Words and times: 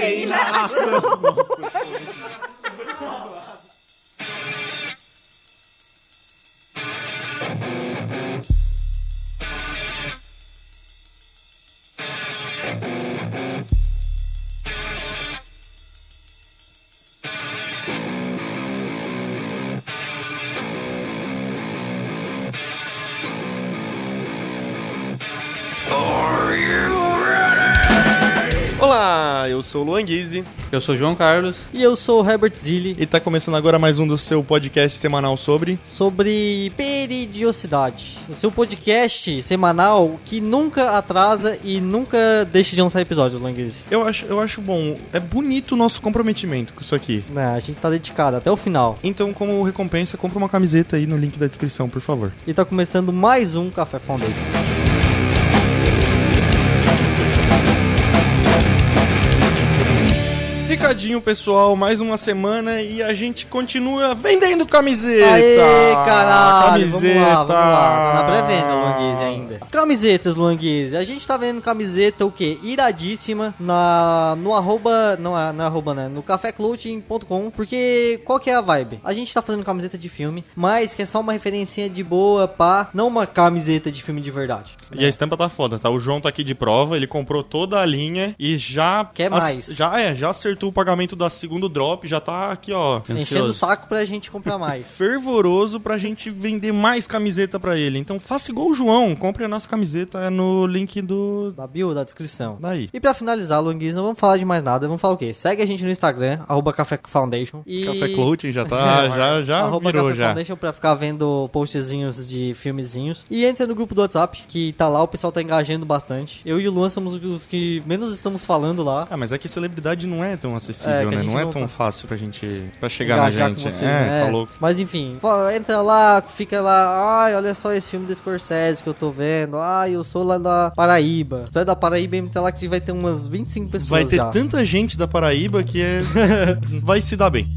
que 0.00 0.14
hilas. 0.14 0.72
sou 29.70 29.82
o 29.82 29.84
Luan 29.84 30.02
Guizzi 30.02 30.42
Eu 30.72 30.80
sou 30.80 30.96
João 30.96 31.14
Carlos. 31.14 31.68
E 31.72 31.80
eu 31.80 31.94
sou 31.94 32.24
o 32.24 32.28
Herbert 32.28 32.52
Zilli, 32.56 32.96
e 32.98 33.06
tá 33.06 33.20
começando 33.20 33.54
agora 33.54 33.78
mais 33.78 34.00
um 34.00 34.06
do 34.06 34.18
seu 34.18 34.42
podcast 34.42 34.98
semanal 34.98 35.36
sobre. 35.36 35.78
sobre 35.84 36.72
peridiosidade. 36.76 38.18
O 38.28 38.34
seu 38.34 38.50
podcast 38.50 39.40
semanal 39.42 40.18
que 40.24 40.40
nunca 40.40 40.98
atrasa 40.98 41.56
e 41.62 41.80
nunca 41.80 42.18
deixa 42.50 42.74
de 42.74 42.82
lançar 42.82 43.00
episódios, 43.00 43.40
Languise. 43.40 43.84
Eu 43.88 44.04
acho, 44.04 44.26
eu 44.26 44.40
acho 44.40 44.60
bom, 44.60 44.98
é 45.12 45.20
bonito 45.20 45.72
o 45.72 45.76
nosso 45.76 46.02
comprometimento 46.02 46.74
com 46.74 46.80
isso 46.80 46.96
aqui. 46.96 47.24
Né, 47.30 47.54
a 47.54 47.60
gente 47.60 47.76
tá 47.76 47.88
dedicado 47.88 48.36
até 48.36 48.50
o 48.50 48.56
final. 48.56 48.98
Então, 49.04 49.32
como 49.32 49.62
recompensa, 49.62 50.16
compra 50.16 50.38
uma 50.38 50.48
camiseta 50.48 50.96
aí 50.96 51.06
no 51.06 51.16
link 51.16 51.38
da 51.38 51.46
descrição, 51.46 51.88
por 51.88 52.00
favor. 52.00 52.32
E 52.44 52.52
tá 52.52 52.64
começando 52.64 53.12
mais 53.12 53.54
um 53.54 53.70
Café 53.70 54.00
Foundation. 54.00 54.69
Recadinho, 60.80 61.20
pessoal, 61.20 61.76
mais 61.76 62.00
uma 62.00 62.16
semana 62.16 62.80
e 62.80 63.02
a 63.02 63.12
gente 63.12 63.44
continua 63.44 64.14
vendendo 64.14 64.66
camiseta. 64.66 65.34
Aê, 65.34 65.92
caralho! 66.06 66.90
Camiseta. 66.90 67.14
Vamos 67.14 67.22
lá, 67.22 67.44
vamos 67.44 67.50
lá. 67.50 68.12
Tá 68.12 68.14
na 68.14 68.24
pré-venda, 68.24 68.74
Luanguise, 68.74 69.22
ainda. 69.22 69.60
Camisetas, 69.70 70.34
Luanguise. 70.34 70.96
A 70.96 71.04
gente 71.04 71.24
tá 71.28 71.36
vendo 71.36 71.60
camiseta, 71.60 72.24
o 72.24 72.32
quê? 72.32 72.58
Iradíssima 72.62 73.54
na, 73.60 74.34
no 74.38 74.54
arroba, 74.54 75.18
não 75.20 75.38
é, 75.38 75.52
não 75.52 75.64
é 75.64 75.66
arroba, 75.66 75.92
né? 75.92 76.08
No 76.08 76.22
caféclothing.com, 76.22 77.50
porque 77.50 78.18
qual 78.24 78.40
que 78.40 78.48
é 78.48 78.54
a 78.54 78.62
vibe? 78.62 79.00
A 79.04 79.12
gente 79.12 79.34
tá 79.34 79.42
fazendo 79.42 79.62
camiseta 79.62 79.98
de 79.98 80.08
filme, 80.08 80.42
mas 80.56 80.94
que 80.94 81.02
é 81.02 81.06
só 81.06 81.20
uma 81.20 81.34
referencinha 81.34 81.90
de 81.90 82.02
boa, 82.02 82.48
pá, 82.48 82.88
não 82.94 83.06
uma 83.06 83.26
camiseta 83.26 83.92
de 83.92 84.02
filme 84.02 84.22
de 84.22 84.30
verdade. 84.30 84.72
E 84.94 85.04
a 85.04 85.08
estampa 85.08 85.36
tá 85.36 85.50
foda, 85.50 85.78
tá? 85.78 85.90
O 85.90 86.00
João 86.00 86.22
tá 86.22 86.30
aqui 86.30 86.42
de 86.42 86.54
prova, 86.54 86.96
ele 86.96 87.06
comprou 87.06 87.42
toda 87.42 87.78
a 87.78 87.84
linha 87.84 88.34
e 88.38 88.56
já. 88.56 89.04
Quer 89.12 89.28
mais. 89.28 89.66
Já 89.66 90.00
é, 90.00 90.14
já 90.14 90.30
acertou 90.30 90.69
o 90.70 90.72
pagamento 90.72 91.14
da 91.14 91.28
segundo 91.28 91.68
drop, 91.68 92.06
já 92.06 92.20
tá 92.20 92.50
aqui, 92.52 92.72
ó. 92.72 93.00
Enchendo 93.08 93.46
o 93.46 93.52
saco 93.52 93.88
pra 93.88 94.04
gente 94.04 94.30
comprar 94.30 94.56
mais. 94.58 94.96
fervoroso 94.96 95.78
pra 95.78 95.98
gente 95.98 96.30
vender 96.30 96.72
mais 96.72 97.06
camiseta 97.06 97.58
pra 97.60 97.78
ele. 97.78 97.98
Então 97.98 98.18
faça 98.18 98.50
igual 98.50 98.68
o 98.68 98.74
João, 98.74 99.14
compre 99.14 99.44
a 99.44 99.48
nossa 99.48 99.68
camiseta 99.68 100.30
no 100.30 100.66
link 100.66 101.00
do. 101.02 101.52
da 101.52 101.66
bio, 101.66 101.94
da 101.94 102.04
descrição. 102.04 102.58
Daí. 102.60 102.88
E 102.92 103.00
pra 103.00 103.12
finalizar, 103.12 103.62
Luanguise, 103.62 103.94
não 103.94 104.04
vamos 104.04 104.18
falar 104.18 104.36
de 104.36 104.44
mais 104.44 104.62
nada, 104.62 104.86
vamos 104.86 105.00
falar 105.00 105.14
o 105.14 105.16
quê? 105.16 105.34
Segue 105.34 105.62
a 105.62 105.66
gente 105.66 105.84
no 105.84 105.90
Instagram, 105.90 106.40
arroba 106.48 106.72
Café 106.72 106.98
Foundation. 107.08 107.62
E... 107.66 107.84
Café 107.84 108.08
Clothing 108.08 108.52
já 108.52 108.64
tá, 108.64 109.08
já, 109.10 109.42
já 109.42 109.60
arroba 109.60 109.90
virou 109.90 110.06
Café 110.06 110.18
já. 110.18 110.26
Foundation 110.26 110.56
pra 110.56 110.72
ficar 110.72 110.94
vendo 110.94 111.48
postzinhos 111.52 112.28
de 112.28 112.54
filmezinhos. 112.54 113.26
E 113.30 113.44
entra 113.44 113.66
no 113.66 113.74
grupo 113.74 113.94
do 113.94 114.00
WhatsApp, 114.02 114.42
que 114.48 114.72
tá 114.72 114.88
lá, 114.88 115.02
o 115.02 115.08
pessoal 115.08 115.32
tá 115.32 115.42
engajando 115.42 115.84
bastante. 115.84 116.40
Eu 116.44 116.60
e 116.60 116.68
o 116.68 116.70
Luan 116.70 116.90
somos 116.90 117.14
os 117.14 117.46
que 117.46 117.82
menos 117.86 118.12
estamos 118.12 118.44
falando 118.44 118.82
lá. 118.82 119.06
Ah, 119.10 119.16
mas 119.16 119.32
é 119.32 119.38
que 119.38 119.48
celebridade 119.48 120.06
não 120.06 120.24
é 120.24 120.36
tão 120.36 120.56
É, 120.56 120.59
acessível, 120.62 121.08
a 121.08 121.10
né? 121.12 121.22
Não 121.22 121.38
é 121.38 121.46
tão 121.46 121.62
tá- 121.62 121.68
fácil 121.68 122.06
pra 122.08 122.16
gente. 122.16 122.70
pra 122.78 122.88
chegar 122.88 123.16
na 123.16 123.22
engajar 123.28 123.48
gente. 123.48 123.62
com 123.64 123.70
vocês, 123.70 123.82
é, 123.82 123.86
né? 124.06 124.24
tá 124.24 124.30
louco. 124.30 124.52
Mas 124.60 124.78
enfim, 124.78 125.18
entra 125.56 125.80
lá, 125.82 126.22
fica 126.26 126.60
lá, 126.60 127.22
ai, 127.24 127.34
olha 127.34 127.54
só 127.54 127.72
esse 127.72 127.90
filme 127.90 128.06
do 128.06 128.14
Scorsese 128.14 128.82
que 128.82 128.88
eu 128.88 128.94
tô 128.94 129.10
vendo. 129.10 129.56
Ai, 129.58 129.92
eu 129.94 130.04
sou 130.04 130.22
lá 130.22 130.38
da 130.38 130.72
Paraíba. 130.74 131.46
Tu 131.52 131.58
é 131.58 131.64
da 131.64 131.74
Paraíba, 131.76 132.16
entra 132.16 132.40
lá 132.42 132.52
que 132.52 132.68
vai 132.68 132.80
ter 132.80 132.92
umas 132.92 133.26
25 133.26 133.70
pessoas 133.70 133.88
Vai 133.88 134.04
ter 134.04 134.16
já. 134.16 134.26
tanta 134.30 134.64
gente 134.64 134.96
da 134.96 135.08
Paraíba 135.08 135.62
que 135.62 135.80
é. 135.82 136.02
vai 136.82 137.00
se 137.00 137.16
dar 137.16 137.30
bem. 137.30 137.48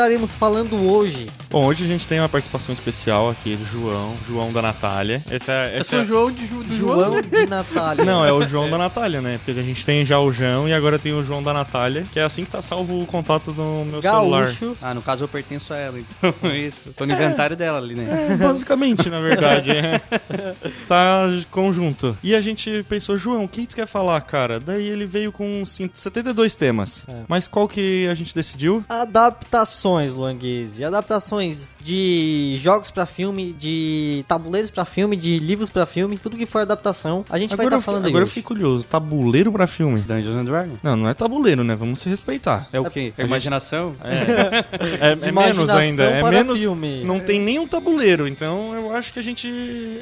Estaremos 0.00 0.32
falando 0.32 0.90
hoje? 0.90 1.26
Bom, 1.50 1.66
hoje 1.66 1.82
a 1.84 1.88
gente 1.88 2.06
tem 2.06 2.20
uma 2.20 2.28
participação 2.28 2.72
especial 2.72 3.28
aqui 3.28 3.56
do 3.56 3.64
João, 3.66 4.14
João 4.24 4.52
da 4.52 4.62
Natália. 4.62 5.20
Esse 5.28 5.50
é, 5.50 5.72
Eu 5.74 5.80
esse 5.80 5.90
sou 5.90 5.98
é- 5.98 6.02
o 6.02 6.06
João 6.06 6.30
de 6.30 6.46
Ju- 6.46 6.62
do 6.62 6.72
João. 6.76 7.00
João 7.10 7.20
de 7.20 7.46
Natália. 7.46 8.04
Não, 8.04 8.24
é 8.24 8.32
o 8.32 8.46
João 8.46 8.70
da 8.70 8.78
Natália, 8.78 9.20
né? 9.20 9.40
Porque 9.44 9.58
a 9.58 9.64
gente 9.64 9.84
tem 9.84 10.04
já 10.04 10.20
o 10.20 10.30
João 10.30 10.68
e 10.68 10.72
agora 10.72 10.96
tem 10.96 11.12
o 11.12 11.24
João 11.24 11.42
da 11.42 11.52
Natália, 11.52 12.04
que 12.12 12.20
é 12.20 12.22
assim 12.22 12.44
que 12.44 12.52
tá 12.52 12.62
salvo 12.62 13.00
o 13.00 13.04
contato 13.04 13.52
no 13.52 13.84
meu 13.84 14.00
celular. 14.00 14.44
Gaúcho. 14.44 14.76
Ah, 14.80 14.94
no 14.94 15.02
caso 15.02 15.24
eu 15.24 15.28
pertenço 15.28 15.74
a 15.74 15.76
ela, 15.76 15.98
então 15.98 16.32
isso. 16.54 16.90
Tô 16.96 17.04
no 17.04 17.12
inventário 17.14 17.56
dela 17.56 17.78
ali, 17.78 17.96
né? 17.96 18.36
Basicamente, 18.40 19.10
na 19.10 19.20
verdade. 19.20 19.72
é. 19.72 20.00
Tá 20.86 21.24
conjunto. 21.50 22.16
E 22.22 22.32
a 22.32 22.40
gente 22.40 22.84
pensou, 22.88 23.16
João, 23.16 23.42
o 23.42 23.48
que 23.48 23.66
tu 23.66 23.74
quer 23.74 23.88
falar, 23.88 24.20
cara? 24.20 24.60
Daí 24.60 24.86
ele 24.86 25.04
veio 25.04 25.32
com 25.32 25.64
cin- 25.66 25.90
72 25.92 26.54
temas. 26.54 27.02
É. 27.08 27.22
Mas 27.26 27.48
qual 27.48 27.66
que 27.66 28.06
a 28.06 28.14
gente 28.14 28.32
decidiu? 28.32 28.84
Adaptações, 28.88 30.12
Luanguese. 30.12 30.84
Adaptações 30.84 31.39
de 31.82 32.56
jogos 32.60 32.90
pra 32.90 33.06
filme, 33.06 33.52
de 33.52 34.24
tabuleiros 34.28 34.70
pra 34.70 34.84
filme, 34.84 35.16
de 35.16 35.38
livros 35.38 35.70
pra 35.70 35.86
filme, 35.86 36.18
tudo 36.18 36.36
que 36.36 36.46
for 36.46 36.60
adaptação. 36.62 37.24
A 37.30 37.38
gente 37.38 37.56
vai 37.56 37.66
agora 37.66 37.66
estar 37.66 37.76
eu 37.76 37.80
fiquei- 37.80 37.84
falando 37.84 38.04
aí 38.04 38.10
agora 38.10 38.22
eu 38.24 38.28
fiquei 38.28 38.42
curioso. 38.42 38.86
Tabuleiro 38.86 39.52
pra 39.52 39.66
filme? 39.66 40.00
Dungeons 40.00 40.36
and 40.36 40.44
Dragons. 40.44 40.78
Não, 40.82 40.96
não 40.96 41.08
é 41.08 41.14
tabuleiro, 41.14 41.64
né? 41.64 41.74
Vamos 41.76 42.00
se 42.00 42.08
respeitar. 42.08 42.68
É 42.72 42.80
o 42.80 42.84
quê? 42.90 43.12
Gente- 43.16 43.26
Imaginação? 43.26 43.94
É, 44.02 45.14
De 45.16 45.26
é 45.28 45.32
menos 45.32 45.70
ainda. 45.70 46.04
É 46.04 46.20
para 46.20 46.30
menos. 46.30 46.58
filme. 46.58 47.04
Não 47.04 47.20
tem 47.20 47.40
nenhum 47.40 47.66
tabuleiro, 47.66 48.26
então 48.28 48.74
eu 48.74 48.94
acho 48.94 49.12
que 49.12 49.18
a 49.18 49.22
gente 49.22 49.48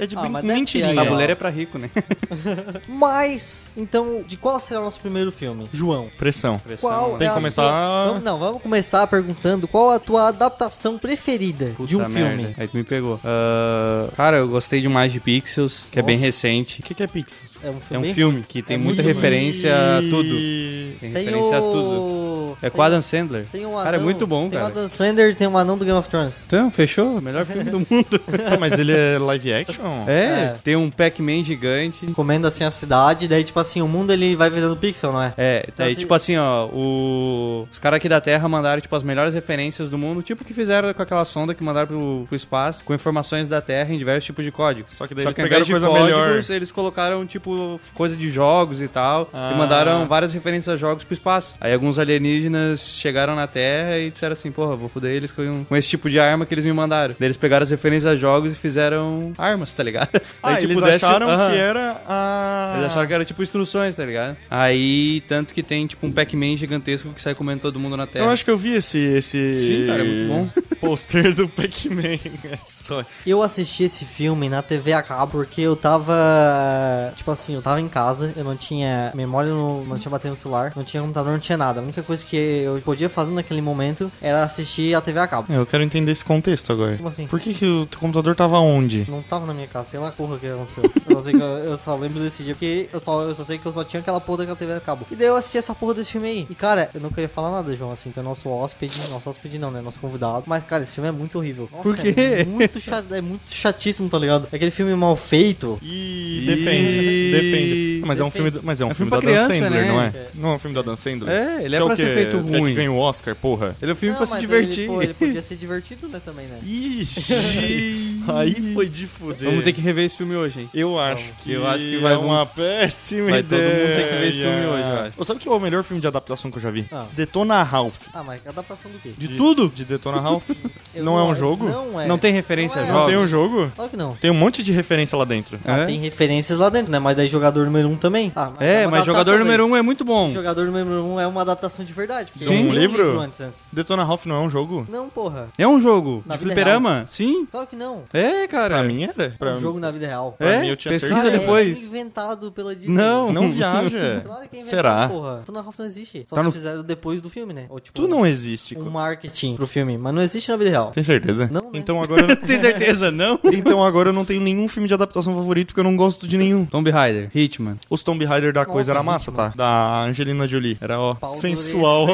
é 0.00 0.06
de 0.06 0.16
Ah, 0.16 0.28
mentirinha. 0.43 0.94
Tabuleiro 0.94 1.32
é 1.32 1.34
pra 1.34 1.50
rico, 1.50 1.78
né? 1.78 1.91
Mas, 2.88 3.72
então, 3.76 4.22
de 4.26 4.37
qual 4.37 4.60
será 4.60 4.81
o 4.81 4.84
nosso 4.84 5.00
primeiro 5.00 5.31
filme? 5.31 5.69
João. 5.72 6.09
Pressão. 6.16 6.60
Qual 6.81 7.16
Tem 7.16 7.26
é 7.26 7.31
que 7.31 7.32
a 7.32 7.34
começar- 7.34 7.62
tua- 7.62 8.06
Vamos, 8.09 8.22
não, 8.22 8.38
vamos 8.38 8.62
começar 8.62 9.06
perguntando 9.06 9.69
qual 9.69 9.91
a 9.91 9.99
tua 9.99 10.28
adaptação 10.28 10.99
preferida 10.99 11.28
de 11.37 11.97
um 11.97 11.99
Puta 11.99 12.11
filme. 12.11 12.37
merda. 12.37 12.55
Aí 12.56 12.69
tu 12.69 12.77
me 12.77 12.84
pegou. 12.84 13.21
Ah, 13.22 14.09
cara, 14.16 14.39
eu 14.39 14.49
gostei 14.49 14.81
demais 14.81 15.12
de 15.12 15.21
Pixels, 15.21 15.87
que 15.93 15.99
é 15.99 16.03
bem 16.03 16.15
Nossa. 16.15 16.27
recente. 16.27 16.81
O 16.81 16.83
que, 16.83 16.94
que 16.94 17.03
é 17.03 17.06
Pixels? 17.06 17.59
É 17.62 17.69
um 17.71 17.77
É 17.77 17.81
filme. 17.81 17.99
um 17.99 18.00
bem- 18.03 18.15
filme 18.15 18.44
que 18.49 18.62
tem 18.62 18.77
É 18.77 18.78
muita 18.78 19.03
referência 19.03 19.75
a 19.75 20.00
tudo. 20.03 20.34
Tem 20.34 20.97
Tem 21.00 21.11
referência 21.11 21.56
a 21.59 21.61
tudo. 21.61 22.18
É 22.63 22.71
com 22.71 22.83
Adam 22.83 23.01
Sandler. 23.03 23.47
Tem 23.53 23.65
um 23.67 23.73
Cara, 23.75 23.89
é 23.91 23.95
anão- 23.95 24.03
muito 24.05 24.27
bom, 24.27 24.49
tem 24.49 24.59
cara. 24.59 24.65
Tem 24.71 24.75
o 24.75 24.79
Adam 24.85 24.89
Slender 24.89 25.35
tem 25.37 25.47
um 25.47 25.57
anão 25.57 25.79
do 25.79 25.85
Game 25.85 25.99
of 25.99 26.09
Thrones. 26.09 26.45
Então, 26.47 26.71
fechou? 26.71 27.21
Melhor 27.21 27.45
filme 27.47 27.71
do 27.71 27.79
mundo. 27.79 28.21
Ah, 28.51 28.57
mas 28.59 28.79
ele 28.79 28.93
é 28.93 29.19
live 29.19 29.53
action? 29.53 30.05
É, 30.07 30.19
É. 30.25 30.57
tem 30.63 30.77
um 30.77 30.91
Pac-Man 30.91 31.43
gigante. 31.45 32.07
Comendo 32.09 32.47
assim 32.47 32.65
a 32.65 32.71
cidade, 32.71 33.29
daí 33.29 33.45
tipo 33.45 33.59
assim, 33.61 33.81
o 33.83 33.89
mundo 33.89 34.13
ele 34.13 34.35
vai 34.37 34.51
virando 34.51 34.77
pixel, 34.77 35.13
não 35.13 35.23
é? 35.23 35.33
É, 35.37 35.69
daí, 35.77 35.93
assim- 35.93 36.01
tipo 36.01 36.15
assim, 36.15 36.37
ó, 36.37 36.67
o... 36.67 37.69
os 37.71 37.79
caras 37.79 37.99
aqui 37.99 38.09
da 38.09 38.21
Terra 38.21 38.49
mandaram, 38.49 38.81
tipo, 38.81 38.94
as 38.97 39.03
melhores 39.03 39.35
referências 39.35 39.88
do 39.91 39.99
mundo, 39.99 40.23
tipo 40.23 40.43
o 40.43 40.47
que 40.47 40.55
fizeram 40.55 40.93
com 40.94 41.03
aquela 41.03 41.25
sonda 41.25 41.55
que 41.55 41.62
mandaram 41.62 41.87
pro, 41.87 42.25
pro 42.29 42.37
espaço, 42.37 42.82
com 42.85 42.94
informações 42.94 43.49
da 43.49 43.61
Terra 43.61 43.93
em 43.93 43.99
diversos 43.99 44.25
tipos 44.25 44.44
de 44.44 44.50
códigos. 44.50 44.94
Só 44.94 45.06
que 45.06 45.15
daí 45.15 45.23
Só 45.25 45.29
eles 45.31 45.37
que 45.37 45.43
pegaram 45.43 45.65
de 45.65 45.71
coisa 45.73 45.87
códigos, 45.87 46.11
melhor. 46.11 46.43
eles 46.50 46.73
colocaram, 46.73 47.27
tipo, 47.27 47.81
coisa 47.94 48.17
de 48.17 48.31
jogos 48.31 48.81
e 48.81 48.88
tal, 48.88 49.29
Ah. 49.32 49.53
e 49.55 49.59
mandaram 49.59 50.06
várias 50.06 50.32
referências 50.32 50.73
a 50.73 50.77
jogos 50.77 51.05
pro 51.05 51.12
espaço. 51.15 51.56
Aí 51.61 51.73
alguns 51.73 51.99
alienígenas 51.99 52.48
chegaram 52.77 53.35
na 53.35 53.47
Terra 53.47 53.99
e 53.99 54.11
disseram 54.11 54.33
assim, 54.33 54.50
porra, 54.50 54.77
vou 54.77 54.89
foder 54.89 55.11
eles 55.12 55.33
com, 55.33 55.65
com 55.65 55.77
esse 55.77 55.89
tipo 55.89 56.09
de 56.11 56.19
arma 56.19 56.45
que 56.47 56.55
eles 56.55 56.65
me 56.65 56.73
mandaram. 56.73 57.15
Daí 57.19 57.27
eles 57.27 57.37
pegaram 57.37 57.62
as 57.65 57.71
referências 57.71 58.06
a 58.12 58.17
jogos 58.17 58.53
e 58.53 58.56
fizeram 58.56 59.33
armas, 59.39 59.73
tá 59.73 59.83
ligado? 59.83 60.09
Ah, 60.43 60.53
Daí, 60.55 60.65
eles 60.65 60.81
desce- 60.81 61.05
acharam 61.05 61.27
que 61.27 61.56
era 61.56 62.00
a... 62.06 62.75
Eles 62.79 62.87
acharam 62.87 63.06
que 63.06 63.12
era 63.15 63.25
tipo 63.25 63.43
instruções, 63.43 63.95
tá 63.95 64.05
ligado? 64.05 64.37
Aí, 64.49 65.21
tanto 65.27 65.53
que 65.53 65.62
tem 65.62 65.87
tipo 65.87 66.06
um 66.06 66.12
Pac-Man 66.12 66.56
gigantesco 66.56 67.11
que 67.12 67.21
sai 67.21 67.35
comendo 67.35 67.61
todo 67.61 67.79
mundo 67.79 67.97
na 67.97 68.06
Terra. 68.06 68.27
Eu 68.27 68.31
acho 68.31 68.45
que 68.45 68.51
eu 68.51 68.56
vi 68.56 68.75
esse... 68.75 68.99
esse... 68.99 69.55
Sim, 69.55 69.87
cara, 69.87 70.03
é 70.03 70.05
muito 70.05 70.27
bom. 70.29 70.49
Pôster 70.81 71.35
do 71.35 71.49
Pac-Man. 71.49 72.19
É 72.51 72.59
só. 72.65 73.05
Eu 73.27 73.43
assisti 73.43 73.85
esse 73.85 74.05
filme 74.05 74.49
na 74.49 74.63
TV 74.63 74.93
a 74.93 75.03
cabo 75.03 75.33
porque 75.33 75.61
eu 75.61 75.77
tava. 75.77 77.13
Tipo 77.17 77.31
assim, 77.31 77.55
eu 77.55 77.63
tava 77.63 77.81
em 77.81 77.89
casa, 77.89 78.33
eu 78.37 78.45
não 78.45 78.57
tinha 78.57 79.13
memória, 79.15 79.51
no- 79.51 79.85
não 79.85 79.99
tinha 79.99 80.11
bateria 80.11 80.33
no 80.33 80.37
celular, 80.39 80.73
não 80.77 80.85
tinha 80.85 81.03
computador, 81.03 81.33
não 81.33 81.39
tinha 81.39 81.57
nada. 81.59 81.81
A 81.81 81.83
única 81.83 82.03
coisa 82.03 82.25
que 82.25 82.37
eu 82.37 82.81
podia 82.85 83.09
fazer 83.09 83.31
naquele 83.33 83.61
momento 83.61 84.11
era 84.21 84.43
assistir 84.43 84.95
a 84.95 85.01
TV 85.01 85.19
a 85.21 85.27
cabo. 85.27 85.53
Eu 85.53 85.67
quero 85.67 85.83
entender 85.83 86.13
esse 86.13 86.25
contexto 86.25 86.73
agora. 86.73 86.97
Como 86.97 87.09
assim? 87.09 87.27
Por 87.27 87.41
que, 87.41 87.55
que 87.55 87.67
o 87.67 87.87
teu 87.87 87.99
computador 88.01 88.35
tava 88.35 88.59
onde? 88.59 89.07
Não 89.09 89.23
tava 89.23 89.47
na 89.47 89.55
minha 89.55 89.67
casa, 89.69 89.91
sei 89.91 90.01
lá 90.01 90.11
porra 90.11 90.39
que 90.39 90.47
aconteceu. 90.47 90.85
Eu 91.09 91.15
só, 91.17 91.21
sei 91.23 91.35
que 91.35 91.41
eu, 91.43 91.47
eu 91.47 91.77
só 91.77 91.97
lembro 91.97 92.21
desse 92.23 92.43
dia 92.43 92.55
porque 92.55 92.89
eu 92.93 93.01
só, 93.01 93.23
eu 93.23 93.35
só 93.35 93.45
sei 93.45 93.59
que 93.59 93.67
eu 93.67 93.73
só 93.73 93.85
tinha 93.85 94.01
aquela 94.01 94.21
porra 94.21 94.39
daquela 94.39 94.57
TV 94.57 94.73
a 94.75 94.81
cabo. 94.81 95.07
E 95.11 95.17
daí 95.17 95.27
eu 95.29 95.37
assisti 95.37 95.59
essa 95.59 95.75
porra 95.75 95.95
desse 95.95 96.13
filme 96.13 96.29
aí. 96.29 96.47
E 96.49 96.55
cara, 96.55 96.91
eu 96.95 97.01
não 97.01 97.11
queria 97.11 97.29
falar 97.29 97.51
nada, 97.51 97.75
João, 97.75 97.91
assim, 97.91 98.09
então 98.09 98.23
nosso 98.23 98.49
hóspede, 98.49 98.99
nosso 99.11 99.29
hóspede 99.29 99.59
não, 99.59 99.71
né? 99.71 99.81
Nosso 99.81 99.99
convidado. 100.01 100.45
Mas, 100.47 100.65
cara, 100.69 100.82
esse 100.82 100.93
filme 100.93 101.09
é 101.09 101.12
muito 101.12 101.38
horrível. 101.38 101.69
Nossa, 101.73 101.82
Por 101.82 101.97
quê? 101.97 102.15
É 102.17 102.44
muito, 102.44 102.79
cha- 102.81 103.05
é 103.11 103.20
muito 103.20 103.43
chatíssimo, 103.53 104.09
tá 104.09 104.19
ligado? 104.19 104.47
É 104.53 104.56
aquele 104.56 104.70
filme 104.70 104.94
mal 104.94 105.17
feito. 105.17 105.79
E 105.82 106.43
E- 106.43 106.47
defende, 106.47 107.31
defende. 107.32 108.03
Mas 108.06 108.20
é 108.20 108.25
um 108.25 108.31
filme, 108.31 108.50
do- 108.50 108.61
mas 108.62 108.81
é 108.81 108.85
um 108.85 108.91
É 108.91 108.94
filme, 108.94 109.11
filme 109.11 109.11
da 109.11 109.19
pra 109.19 109.43
Dan 109.43 109.49
criança, 109.49 109.65
Sandler, 109.65 109.82
né? 109.85 109.88
não 109.93 110.00
é? 110.03 110.06
É. 110.06 110.29
Não 110.35 110.49
é 110.50 110.55
um 110.55 110.59
filme 110.59 110.75
da 110.75 110.82
Dan 110.82 110.97
Sandler? 110.97 111.31
É, 111.35 111.65
ele 111.65 111.76
Que 111.76 111.82
é 111.82 111.87
pra 111.87 111.97
ser 111.97 112.15
feito 112.15 112.37
É 112.37 112.43
que 112.43 112.59
ruim. 112.59 112.75
ganha 112.75 112.93
o 112.93 112.99
Oscar, 112.99 113.35
porra. 113.35 113.76
Ele 113.82 113.91
é 113.91 113.94
um 113.94 113.97
filme 113.97 114.12
Não, 114.12 114.19
pra 114.19 114.26
se 114.26 114.38
divertir. 114.38 114.85
Ele, 114.85 114.87
pô, 114.88 115.03
ele 115.03 115.15
podia 115.15 115.43
ser 115.43 115.56
divertido, 115.56 116.09
né, 116.09 116.20
também, 116.25 116.47
né? 116.47 116.59
Ixi, 116.62 118.20
aí 118.29 118.75
foi 118.75 118.88
de 118.88 119.06
fuder. 119.06 119.49
Vamos 119.49 119.65
ter 119.65 119.73
que 119.73 119.81
rever 119.81 120.05
esse 120.05 120.17
filme 120.17 120.35
hoje, 120.37 120.61
hein? 120.61 120.70
Eu 120.75 120.99
acho 120.99 121.32
que 121.43 121.53
eu 121.53 121.67
acho 121.67 121.85
que 121.85 121.97
vai- 121.99 122.15
é 122.15 122.17
uma 122.19 122.47
péssima 122.47 123.31
vai 123.31 123.43
todo 123.43 123.59
ideia. 123.59 123.75
mundo 123.75 123.97
ter 123.97 124.09
que 124.09 124.15
ver 124.20 124.29
esse 124.29 124.38
filme 124.38 124.67
hoje, 124.67 124.82
eu 124.88 124.99
acho. 125.00 125.12
Ô, 125.20 125.25
Sabe 125.25 125.41
que 125.41 125.49
é 125.49 125.50
o 125.53 125.61
melhor 125.61 125.82
filme 125.82 126.00
de 126.00 126.06
adaptação 126.06 126.50
que 126.50 126.56
eu 126.59 126.62
já 126.62 126.70
vi? 126.70 126.87
Ah. 126.91 127.06
Detona 127.15 127.62
Ralph. 127.62 128.06
Ah, 128.15 128.23
mas 128.25 128.41
adaptação 128.47 128.91
do 128.91 128.99
quê? 128.99 129.11
De 129.17 129.29
tudo? 129.29 129.69
De 129.69 129.85
Detona 129.85 130.20
Ralph? 130.20 130.49
Eu 130.94 131.05
não 131.05 131.16
é 131.19 131.22
um 131.22 131.34
jogo? 131.34 131.69
Não 131.69 132.00
é. 132.00 132.06
Não 132.08 132.19
tem 132.19 132.32
referência 132.32 132.81
Não 132.81 132.82
a 132.82 132.88
é. 132.88 132.93
Não 132.93 132.99
jogos? 132.99 133.08
tem 133.12 133.19
um 133.19 133.26
jogo? 133.26 133.72
Claro 133.76 133.90
que 133.90 133.96
não. 133.96 134.12
Tem 134.16 134.31
um 134.31 134.34
monte 134.34 134.62
de 134.64 134.72
referência 134.72 135.16
lá 135.16 135.25
dentro. 135.25 135.56
É? 135.64 135.70
Ah, 135.72 135.87
tem 135.87 135.99
referências 136.00 136.58
lá 136.58 136.69
dentro, 136.70 136.90
né? 136.90 136.99
Mas 136.99 137.16
daí 137.16 137.28
jogador 137.28 137.64
número 137.66 137.88
um 137.88 137.96
também. 137.96 138.32
Ah, 138.34 138.52
É, 138.58 138.82
uma 138.87 138.96
mas 138.96 139.06
jogador 139.06 139.38
número 139.38 139.62
daí. 139.62 139.72
um 139.72 139.76
é 139.76 139.82
muito 139.82 140.05
bom. 140.05 140.28
Jogador 140.28 140.66
número 140.66 141.05
um 141.05 141.20
é 141.20 141.26
uma 141.26 141.43
adaptação 141.43 141.84
de 141.84 141.93
verdade. 141.93 142.32
porque 142.32 142.44
De 142.44 142.50
um 142.50 142.55
eu 142.56 142.62
li 142.72 142.78
o 142.78 142.81
livro? 142.81 143.20
antes, 143.20 143.40
antes. 143.40 143.64
Detona 143.72 144.02
Ralph 144.02 144.26
não 144.26 144.37
é 144.37 144.40
um 144.40 144.50
jogo? 144.50 144.87
Não, 144.90 145.08
porra. 145.08 145.50
É 145.56 145.69
um 145.69 145.81
jogo 145.81 146.22
Na 146.26 146.34
de 146.34 146.43
vida 146.43 146.55
fliperama? 146.55 147.05
Sim. 147.06 147.46
Claro 147.50 147.66
que 147.69 147.76
não. 147.76 148.02
É, 148.12 148.49
cara. 148.49 148.78
Pra 148.78 148.82
mim 148.82 149.05
era. 149.05 149.25
É 149.26 149.28
Pra 149.28 149.55
um 149.55 149.60
jogo 149.60 149.78
na 149.78 149.90
vida 149.93 150.06
real. 150.06 150.34
pra 150.37 150.49
É? 150.49 150.60
mim 150.62 150.69
eu 150.69 150.76
tinha 150.76 150.90
Pesquisa 150.93 151.14
certeza. 151.14 151.31
Cara, 151.38 151.40
depois. 151.46 151.78
É 151.78 151.84
inventado 151.84 152.50
pela 152.50 152.75
Disney. 152.75 152.94
Não. 152.94 153.32
Não 153.32 153.52
viaja. 153.52 154.22
Claro 154.26 154.49
que 154.49 154.56
é 154.56 154.60
inventado, 154.60 154.70
Será? 154.70 155.08
porra. 155.08 155.43
Tona 155.46 155.60
Ralph 155.62 155.78
não 155.78 155.87
existe. 155.87 156.25
Só 156.26 156.34
Tá 156.34 156.43
se 156.43 156.46
no- 156.46 156.52
fizeram 156.52 156.82
depois 156.82 157.20
do 157.20 157.31
filme, 157.31 157.52
né? 157.55 157.66
Ou, 157.69 157.78
tipo, 157.78 157.94
Tu 158.00 158.08
não 158.08 158.26
existe. 158.26 158.76
um 158.76 158.90
marketing 158.90 159.55
pro 159.55 159.66
filme. 159.66 159.96
Mas 159.96 160.14
não 160.14 160.22
existe 160.22 160.48
na 160.53 160.56
vida 160.59 160.71
real. 160.71 160.91
Tem 160.91 161.03
certeza? 161.03 161.49
Não, 161.50 161.62
né? 161.62 161.71
Então 161.75 162.03
agora, 162.03 162.35
Tem 162.37 162.59
certeza, 162.59 163.11
não? 163.11 163.39
então 163.53 163.85
agora 163.85 164.11
eu 164.11 164.12
não 164.12 164.25
tenho 164.25 164.41
nenhum 164.41 164.69
filme 164.69 164.89
de 164.89 164.95
adaptação 164.95 165.35
favorito 165.35 165.69
porque 165.69 165.81
eu 165.81 165.85
não 165.85 165.97
gosto 165.97 166.27
de 166.27 166.37
nenhum. 166.37 166.65
Tomb 166.65 166.91
Raider, 166.91 167.31
Hitman. 167.35 167.79
Os 167.89 168.03
Tomb 168.03 168.25
Raider 168.25 168.53
da 168.53 168.65
coisa 168.65 168.93
era 168.93 169.03
massa, 169.03 169.31
Hitman. 169.31 169.50
tá? 169.50 169.56
Da 169.56 170.03
Angelina 170.05 170.47
Jolie. 170.47 170.77
Era, 170.81 170.99
ó, 171.00 171.15
Pau 171.15 171.35
sensual. 171.37 172.06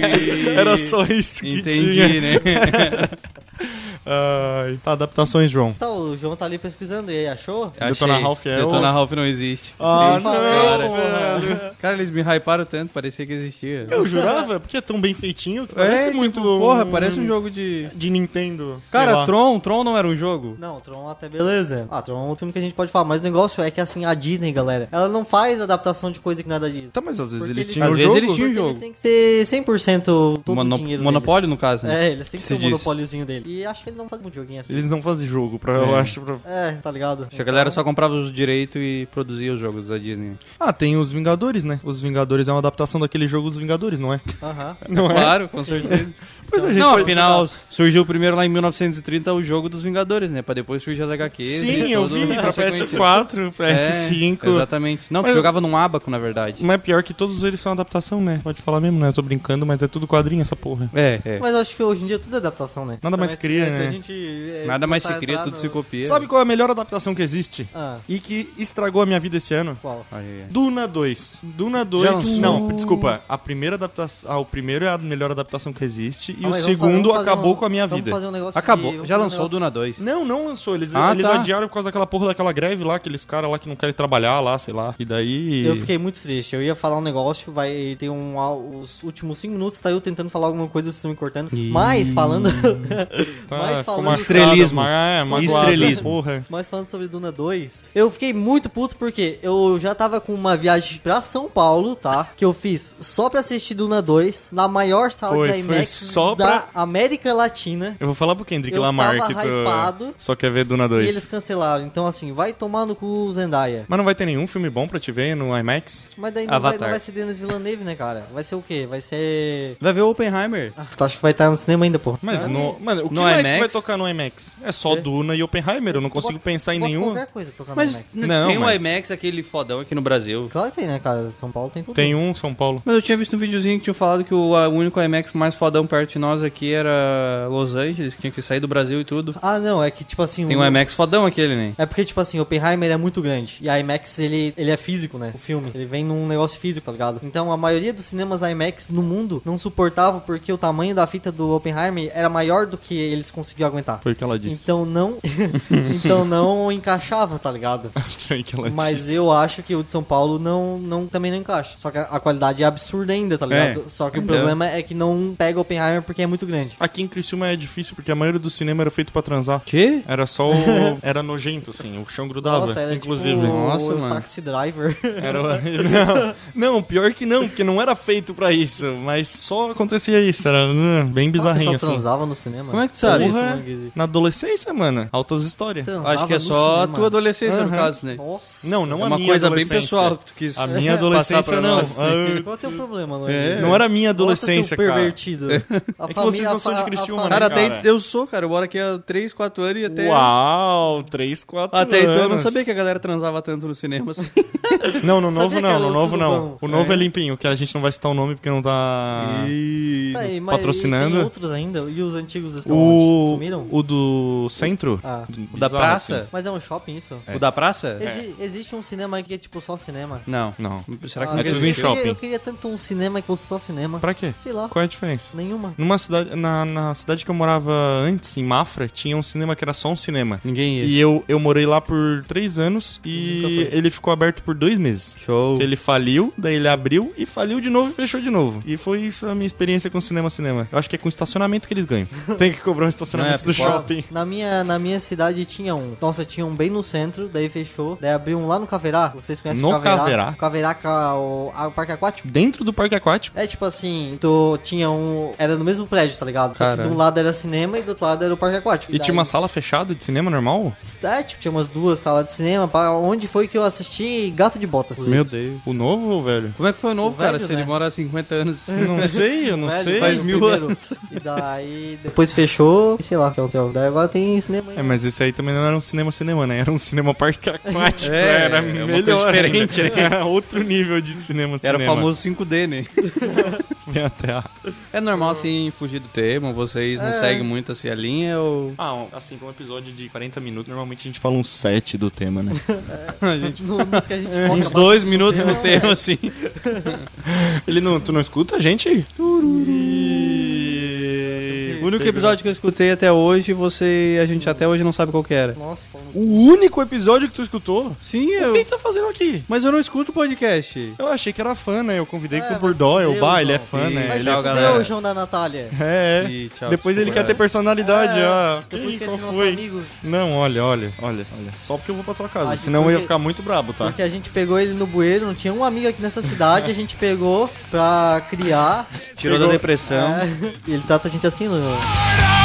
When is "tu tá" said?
308.64-308.78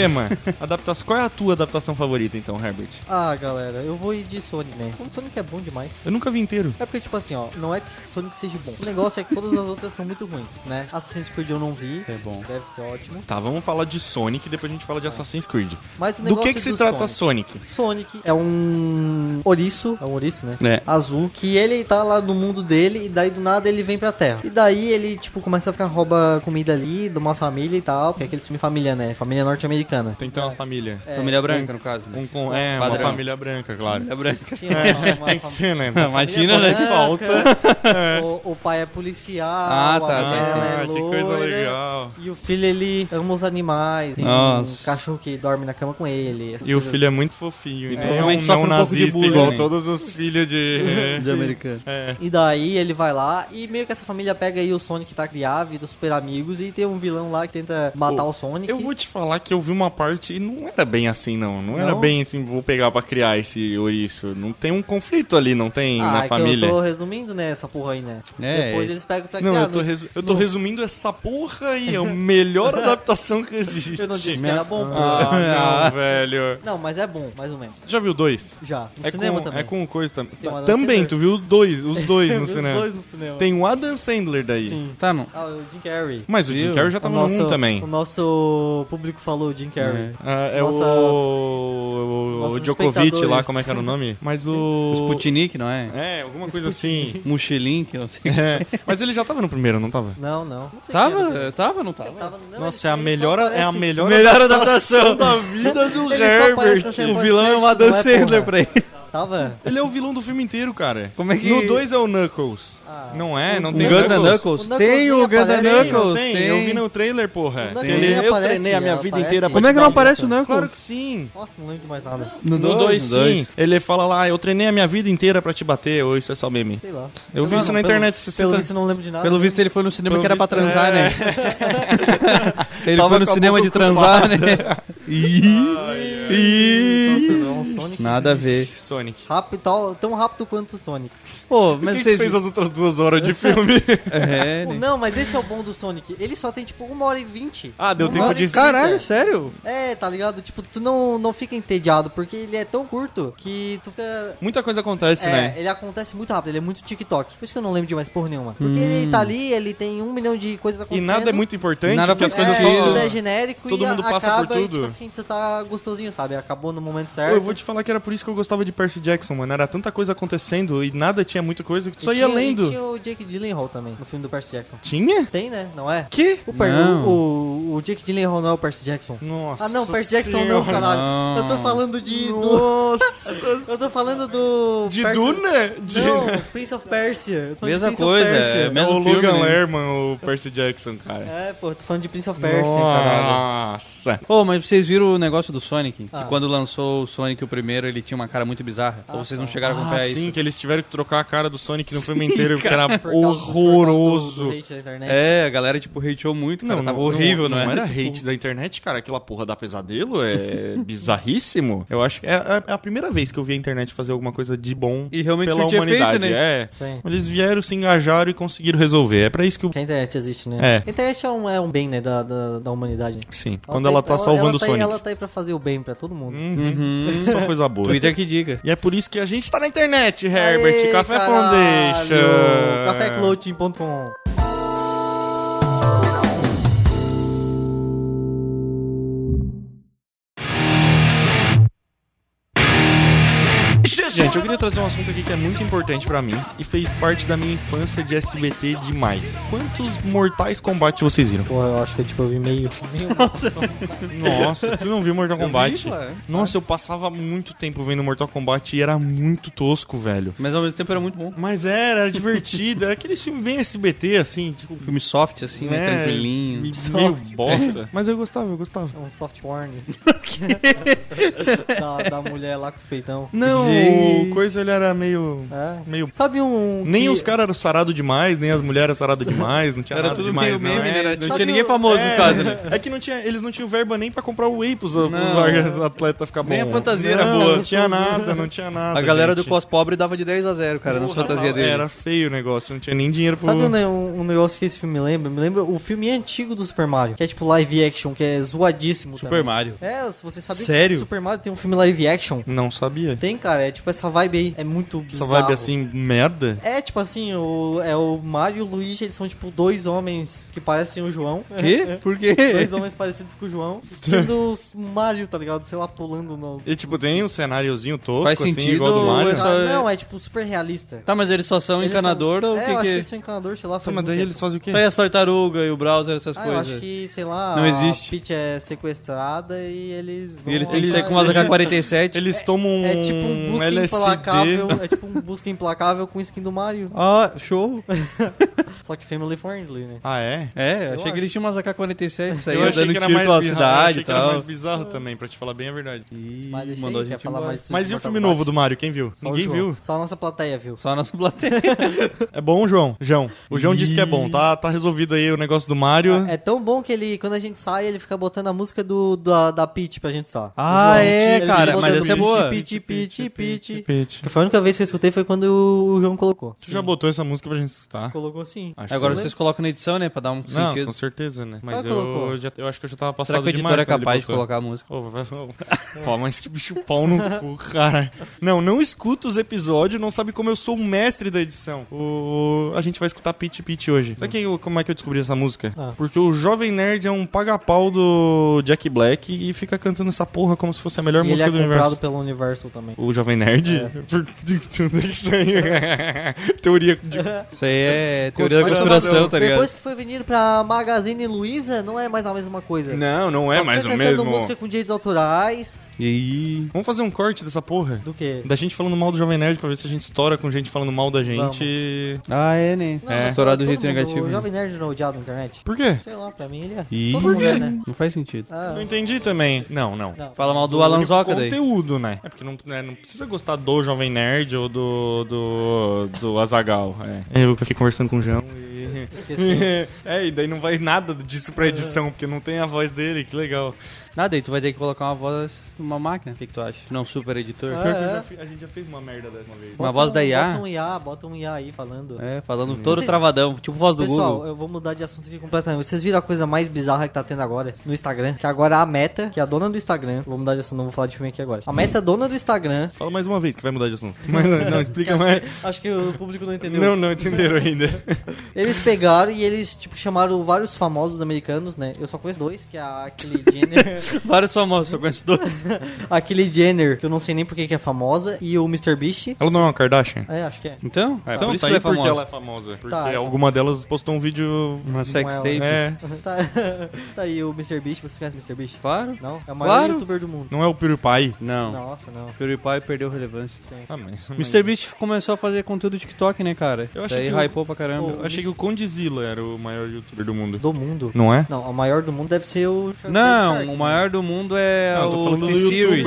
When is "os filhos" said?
49.86-50.46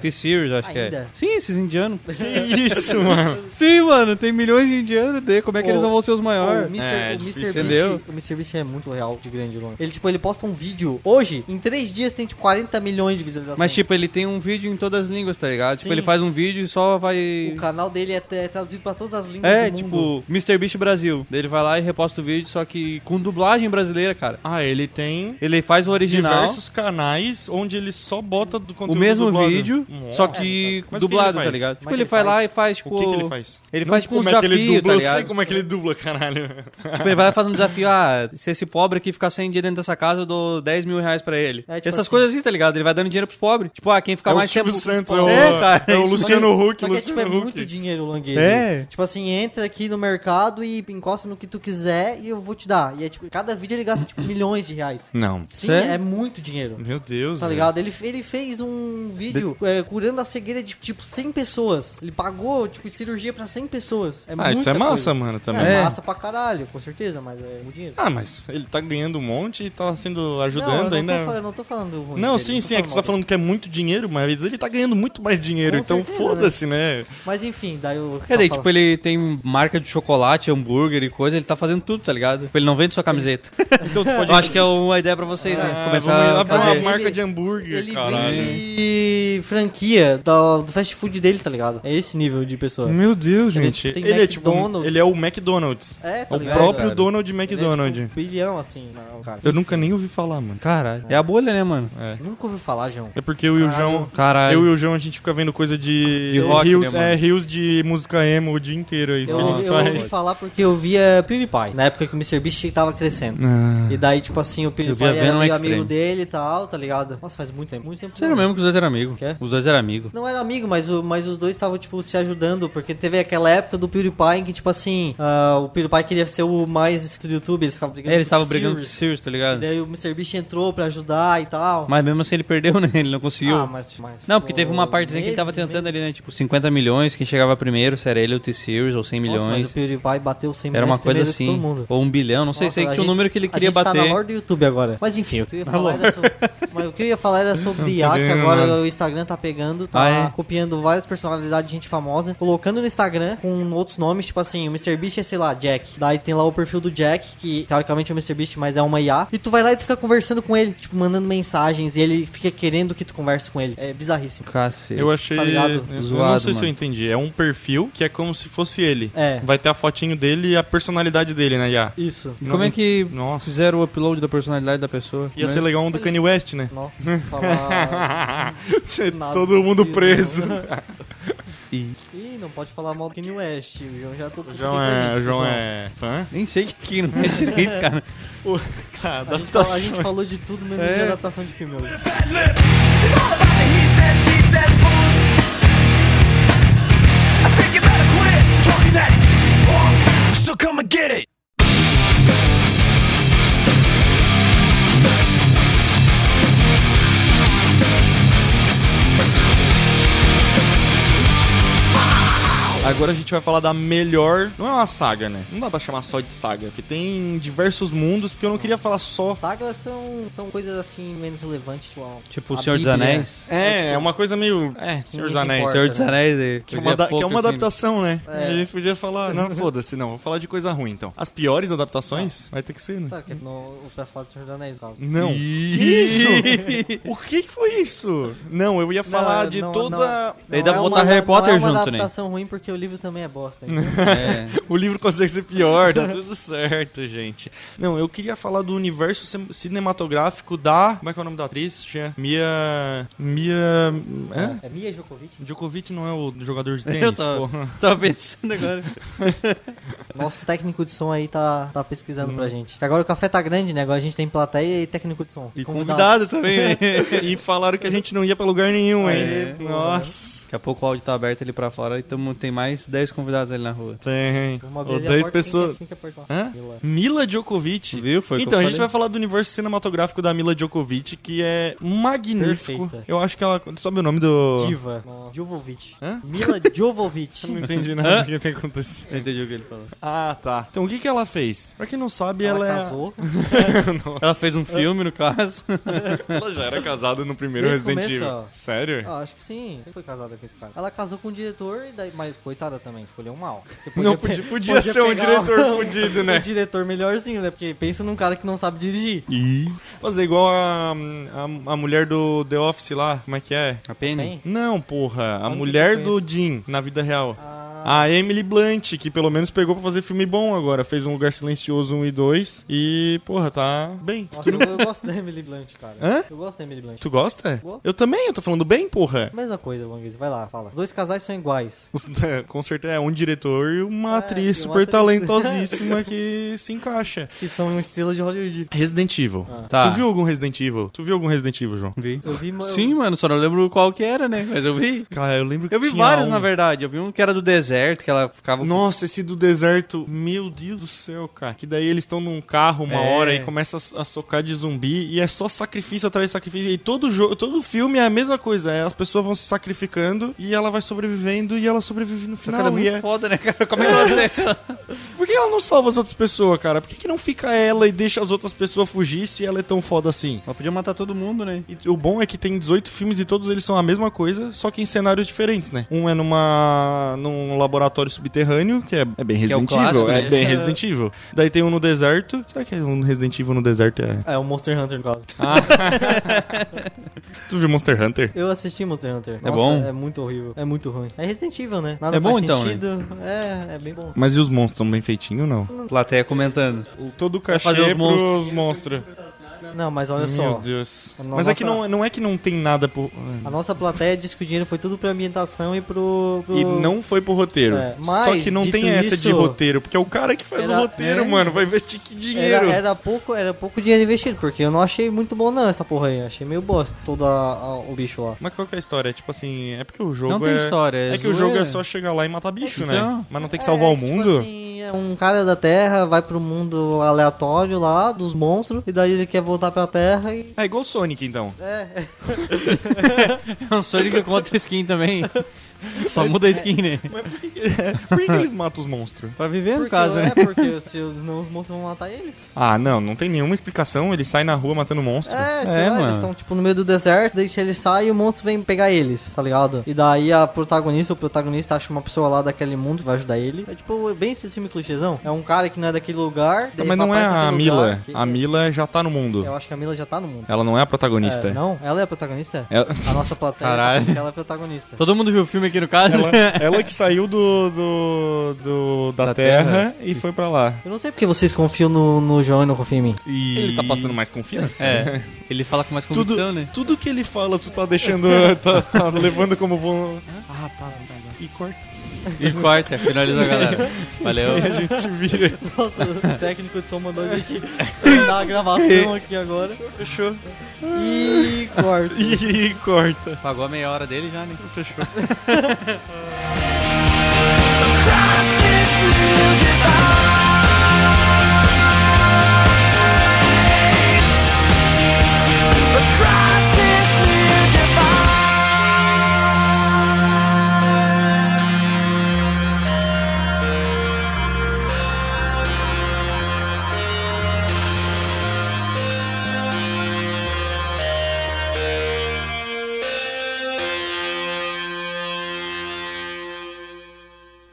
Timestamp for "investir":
411.64-412.00